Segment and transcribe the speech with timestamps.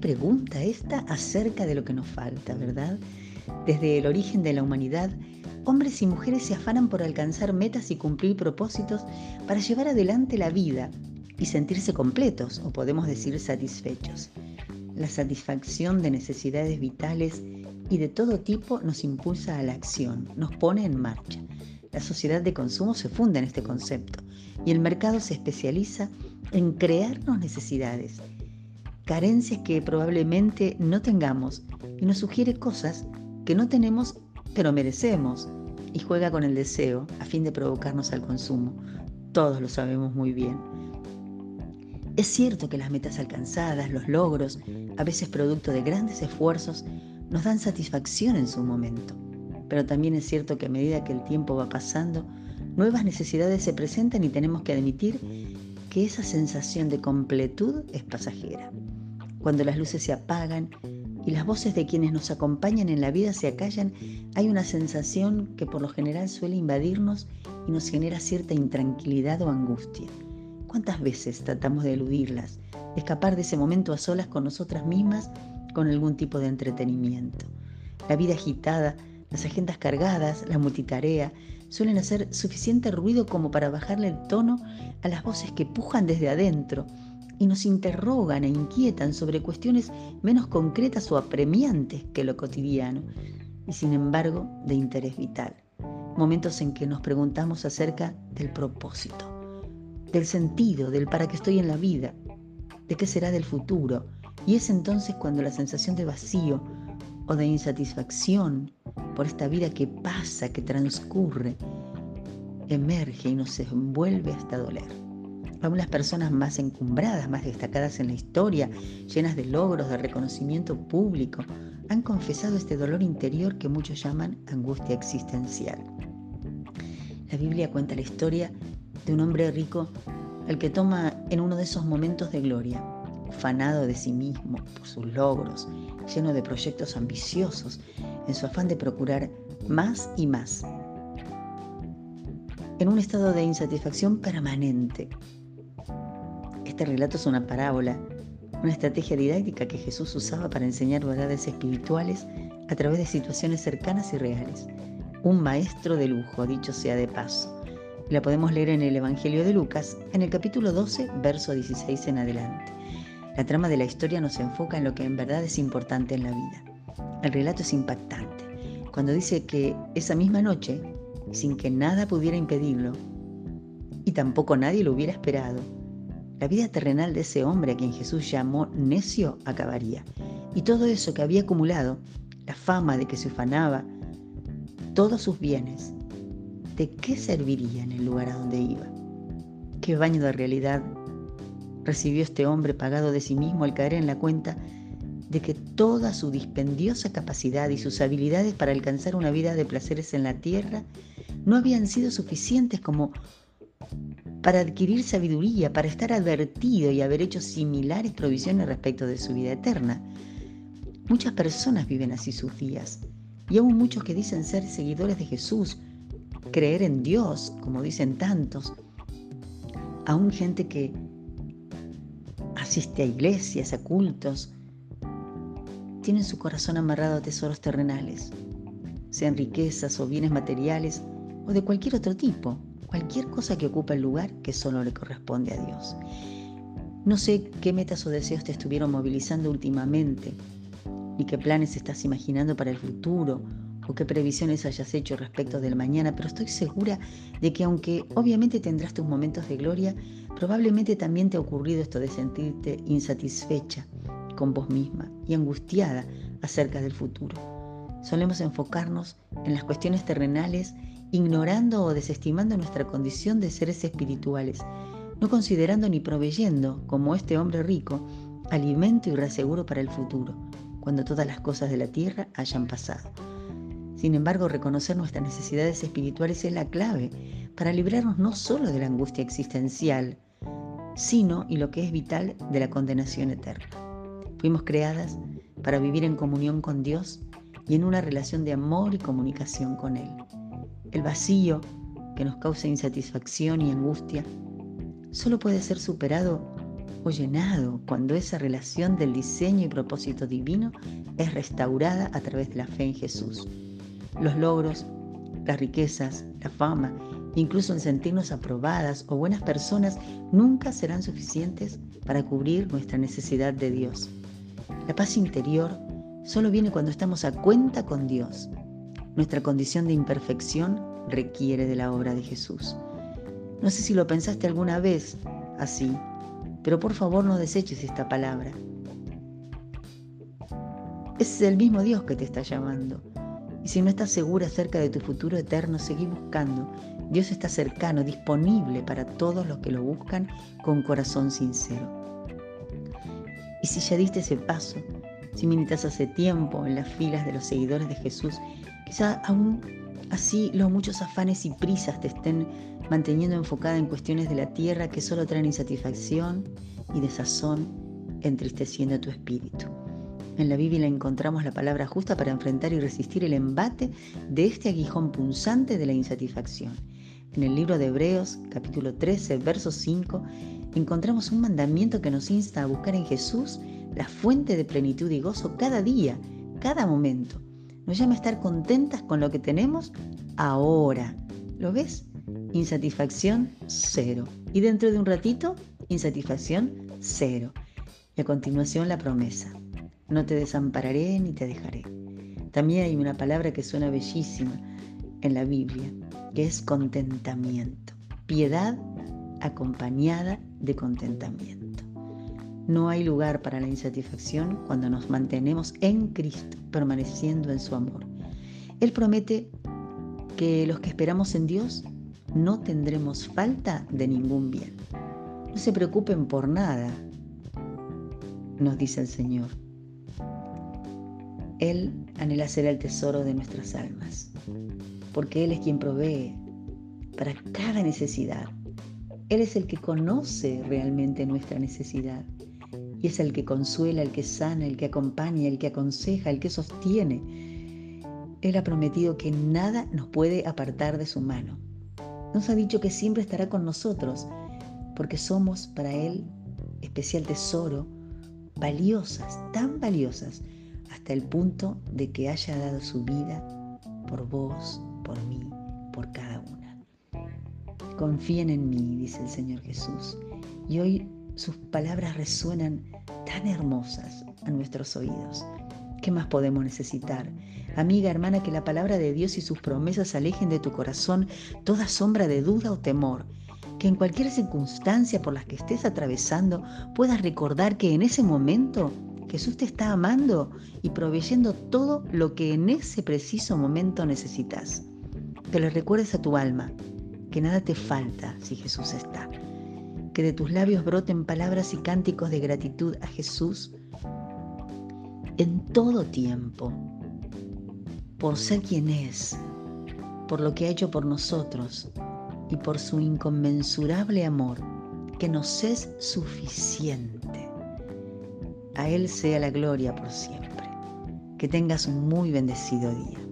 [0.00, 2.98] pregunta esta acerca de lo que nos falta, ¿verdad?
[3.66, 5.10] Desde el origen de la humanidad,
[5.64, 9.02] hombres y mujeres se afanan por alcanzar metas y cumplir propósitos
[9.46, 10.90] para llevar adelante la vida
[11.38, 14.30] y sentirse completos, o podemos decir satisfechos.
[14.94, 17.42] La satisfacción de necesidades vitales
[17.90, 21.40] y de todo tipo nos impulsa a la acción, nos pone en marcha.
[21.92, 24.22] La sociedad de consumo se funda en este concepto
[24.64, 26.10] y el mercado se especializa
[26.52, 28.20] en crearnos necesidades,
[29.08, 31.62] carencias que probablemente no tengamos
[31.98, 33.06] y nos sugiere cosas
[33.46, 34.20] que no tenemos
[34.54, 35.48] pero merecemos
[35.94, 38.76] y juega con el deseo a fin de provocarnos al consumo.
[39.32, 40.58] Todos lo sabemos muy bien.
[42.18, 44.58] Es cierto que las metas alcanzadas, los logros,
[44.98, 46.84] a veces producto de grandes esfuerzos,
[47.30, 49.14] nos dan satisfacción en su momento.
[49.70, 52.26] Pero también es cierto que a medida que el tiempo va pasando,
[52.76, 55.18] nuevas necesidades se presentan y tenemos que admitir
[55.90, 58.70] que esa sensación de completud es pasajera.
[59.40, 60.70] Cuando las luces se apagan
[61.24, 63.92] y las voces de quienes nos acompañan en la vida se acallan,
[64.34, 67.28] hay una sensación que por lo general suele invadirnos
[67.66, 70.06] y nos genera cierta intranquilidad o angustia.
[70.66, 75.30] ¿Cuántas veces tratamos de eludirlas, de escapar de ese momento a solas con nosotras mismas
[75.74, 77.46] con algún tipo de entretenimiento?
[78.08, 78.96] La vida agitada,
[79.30, 81.32] las agendas cargadas, la multitarea,
[81.68, 84.58] suelen hacer suficiente ruido como para bajarle el tono
[85.02, 86.86] a las voces que pujan desde adentro
[87.38, 93.02] y nos interrogan e inquietan sobre cuestiones menos concretas o apremiantes que lo cotidiano,
[93.66, 95.54] y sin embargo de interés vital.
[96.16, 99.62] Momentos en que nos preguntamos acerca del propósito,
[100.10, 102.12] del sentido, del para qué estoy en la vida,
[102.88, 104.06] de qué será del futuro,
[104.46, 106.62] y es entonces cuando la sensación de vacío
[107.26, 108.72] o de insatisfacción
[109.14, 111.56] por esta vida que pasa, que transcurre,
[112.68, 114.84] emerge y nos envuelve hasta doler.
[115.62, 118.70] Aún las personas más encumbradas, más destacadas en la historia,
[119.12, 121.42] llenas de logros, de reconocimiento público,
[121.88, 125.78] han confesado este dolor interior que muchos llaman angustia existencial.
[127.30, 128.52] La Biblia cuenta la historia
[129.04, 129.88] de un hombre rico
[130.48, 132.82] al que toma en uno de esos momentos de gloria,
[133.28, 135.68] ufanado de sí mismo por sus logros,
[136.14, 137.80] lleno de proyectos ambiciosos,
[138.26, 139.30] en su afán de procurar
[139.68, 140.64] más y más,
[142.80, 145.08] en un estado de insatisfacción permanente,
[146.64, 147.98] este relato es una parábola,
[148.62, 152.24] una estrategia didáctica que Jesús usaba para enseñar verdades espirituales
[152.68, 154.68] a través de situaciones cercanas y reales.
[155.24, 157.52] Un maestro de lujo, dicho sea de paso.
[158.10, 162.18] La podemos leer en el Evangelio de Lucas, en el capítulo 12, verso 16 en
[162.18, 162.72] adelante.
[163.38, 166.24] La trama de la historia nos enfoca en lo que en verdad es importante en
[166.24, 166.64] la vida.
[167.22, 168.44] El relato es impactante,
[168.92, 170.82] cuando dice que esa misma noche,
[171.30, 172.94] sin que nada pudiera impedirlo,
[174.04, 175.60] y tampoco nadie lo hubiera esperado,
[176.40, 180.04] la vida terrenal de ese hombre a quien Jesús llamó necio acabaría.
[180.56, 182.00] Y todo eso que había acumulado,
[182.44, 183.84] la fama de que se ufanaba,
[184.94, 185.92] todos sus bienes,
[186.76, 188.86] ¿de qué serviría en el lugar a donde iba?
[189.80, 190.82] ¿Qué baño de realidad
[191.88, 194.58] recibió este hombre pagado de sí mismo al caer en la cuenta
[195.30, 200.12] de que toda su dispendiosa capacidad y sus habilidades para alcanzar una vida de placeres
[200.12, 200.84] en la tierra
[201.46, 203.10] no habían sido suficientes como
[204.42, 209.52] para adquirir sabiduría, para estar advertido y haber hecho similares provisiones respecto de su vida
[209.52, 210.02] eterna.
[211.08, 213.00] Muchas personas viven así sus días,
[213.48, 215.78] y aún muchos que dicen ser seguidores de Jesús,
[216.52, 218.74] creer en Dios, como dicen tantos,
[220.04, 220.92] aún gente que
[222.68, 224.52] asiste a iglesias, a cultos,
[226.02, 228.30] tienen su corazón amarrado a tesoros terrenales,
[229.10, 231.00] sean riquezas o bienes materiales
[231.46, 232.58] o de cualquier otro tipo
[232.88, 235.94] cualquier cosa que ocupe el lugar que solo le corresponde a Dios.
[237.04, 240.34] No sé qué metas o deseos te estuvieron movilizando últimamente,
[241.18, 243.42] ni qué planes estás imaginando para el futuro,
[243.88, 247.00] o qué previsiones hayas hecho respecto del mañana, pero estoy segura
[247.40, 249.94] de que aunque obviamente tendrás tus momentos de gloria,
[250.36, 253.86] probablemente también te ha ocurrido esto de sentirte insatisfecha
[254.36, 256.06] con vos misma y angustiada
[256.42, 257.36] acerca del futuro.
[258.04, 260.74] Solemos enfocarnos en las cuestiones terrenales
[261.10, 264.60] ignorando o desestimando nuestra condición de seres espirituales,
[265.20, 268.06] no considerando ni proveyendo, como este hombre rico,
[268.50, 270.34] alimento y reaseguro para el futuro,
[270.80, 273.10] cuando todas las cosas de la tierra hayan pasado.
[273.98, 277.10] Sin embargo, reconocer nuestras necesidades espirituales es la clave
[277.56, 280.16] para librarnos no solo de la angustia existencial,
[280.94, 283.66] sino, y lo que es vital, de la condenación eterna.
[284.38, 285.18] Fuimos creadas
[285.64, 287.18] para vivir en comunión con Dios
[287.66, 290.10] y en una relación de amor y comunicación con Él.
[290.92, 291.60] El vacío
[292.14, 294.24] que nos causa insatisfacción y angustia
[295.10, 296.54] solo puede ser superado
[297.02, 300.70] o llenado cuando esa relación del diseño y propósito divino
[301.16, 303.48] es restaurada a través de la fe en Jesús.
[304.20, 304.84] Los logros,
[305.44, 306.92] las riquezas, la fama,
[307.34, 309.98] incluso en sentirnos aprobadas o buenas personas,
[310.32, 314.10] nunca serán suficientes para cubrir nuestra necesidad de Dios.
[314.86, 315.78] La paz interior
[316.24, 318.48] solo viene cuando estamos a cuenta con Dios.
[319.16, 322.76] Nuestra condición de imperfección requiere de la obra de Jesús.
[323.62, 325.16] No sé si lo pensaste alguna vez
[325.58, 325.96] así,
[326.62, 328.52] pero por favor no deseches esta palabra.
[331.18, 333.00] Es el mismo Dios que te está llamando.
[333.64, 336.70] Y si no estás segura acerca de tu futuro eterno, seguí buscando.
[337.10, 340.28] Dios está cercano, disponible para todos los que lo buscan
[340.62, 342.26] con corazón sincero.
[343.62, 344.76] Y si ya diste ese paso,
[345.34, 348.34] si militas hace tiempo en las filas de los seguidores de Jesús,
[348.86, 349.60] quizá aún
[350.10, 352.46] así los muchos afanes y prisas te estén
[352.90, 356.44] manteniendo enfocada en cuestiones de la tierra que solo traen insatisfacción
[356.94, 357.68] y desazón,
[358.22, 359.66] entristeciendo tu espíritu.
[360.38, 363.90] En la Biblia encontramos la palabra justa para enfrentar y resistir el embate
[364.30, 366.76] de este aguijón punzante de la insatisfacción.
[367.32, 370.22] En el libro de Hebreos, capítulo 13, verso 5,
[370.76, 373.58] encontramos un mandamiento que nos insta a buscar en Jesús
[373.96, 376.16] la fuente de plenitud y gozo cada día,
[376.60, 377.42] cada momento.
[377.86, 379.92] Nos llama a estar contentas con lo que tenemos
[380.36, 381.16] ahora.
[381.58, 382.06] ¿Lo ves?
[382.52, 384.22] Insatisfacción cero.
[384.52, 385.56] Y dentro de un ratito,
[385.88, 387.52] insatisfacción cero.
[388.14, 389.52] Y a continuación la promesa.
[390.08, 391.82] No te desampararé ni te dejaré.
[392.50, 394.58] También hay una palabra que suena bellísima
[395.20, 395.92] en la Biblia,
[396.34, 397.92] que es contentamiento.
[398.26, 398.78] Piedad
[399.42, 401.84] acompañada de contentamiento.
[402.66, 408.06] No hay lugar para la insatisfacción cuando nos mantenemos en Cristo, permaneciendo en su amor.
[408.80, 409.50] Él promete
[410.38, 411.84] que los que esperamos en Dios
[412.34, 414.74] no tendremos falta de ningún bien.
[415.50, 416.90] No se preocupen por nada,
[418.58, 419.67] nos dice el Señor.
[421.60, 424.30] Él anhela ser el tesoro de nuestras almas,
[425.12, 426.34] porque Él es quien provee
[427.16, 428.46] para cada necesidad.
[429.28, 432.24] Él es el que conoce realmente nuestra necesidad
[433.00, 436.40] y es el que consuela, el que sana, el que acompaña, el que aconseja, el
[436.40, 437.22] que sostiene.
[438.40, 441.58] Él ha prometido que nada nos puede apartar de su mano.
[442.34, 444.26] Nos ha dicho que siempre estará con nosotros,
[444.94, 446.24] porque somos para Él
[446.82, 447.86] especial tesoro,
[448.56, 450.42] valiosas, tan valiosas,
[450.90, 453.42] hasta el punto de que haya dado su vida
[454.06, 455.48] por vos, por mí,
[455.92, 456.84] por cada una.
[457.96, 460.16] Confíen en mí, dice el Señor Jesús,
[460.68, 462.82] y hoy sus palabras resuenan
[463.26, 465.44] tan hermosas a nuestros oídos.
[466.02, 467.30] ¿Qué más podemos necesitar?
[467.76, 471.28] Amiga, hermana, que la palabra de Dios y sus promesas alejen de tu corazón
[471.64, 473.26] toda sombra de duda o temor.
[473.78, 476.64] Que en cualquier circunstancia por la que estés atravesando
[476.94, 478.92] puedas recordar que en ese momento
[479.28, 480.50] Jesús te está amando
[480.82, 484.82] y proveyendo todo lo que en ese preciso momento necesitas.
[485.52, 486.72] Que le recuerdes a tu alma
[487.30, 489.28] que nada te falta si Jesús está.
[490.14, 493.72] Que de tus labios broten palabras y cánticos de gratitud a Jesús
[495.36, 496.72] en todo tiempo,
[498.18, 499.38] por ser quien es,
[500.26, 501.88] por lo que ha hecho por nosotros
[502.50, 504.58] y por su inconmensurable amor,
[505.18, 507.37] que nos es suficiente.
[508.78, 510.62] A Él sea la gloria por siempre.
[511.36, 513.27] Que tengas un muy bendecido día.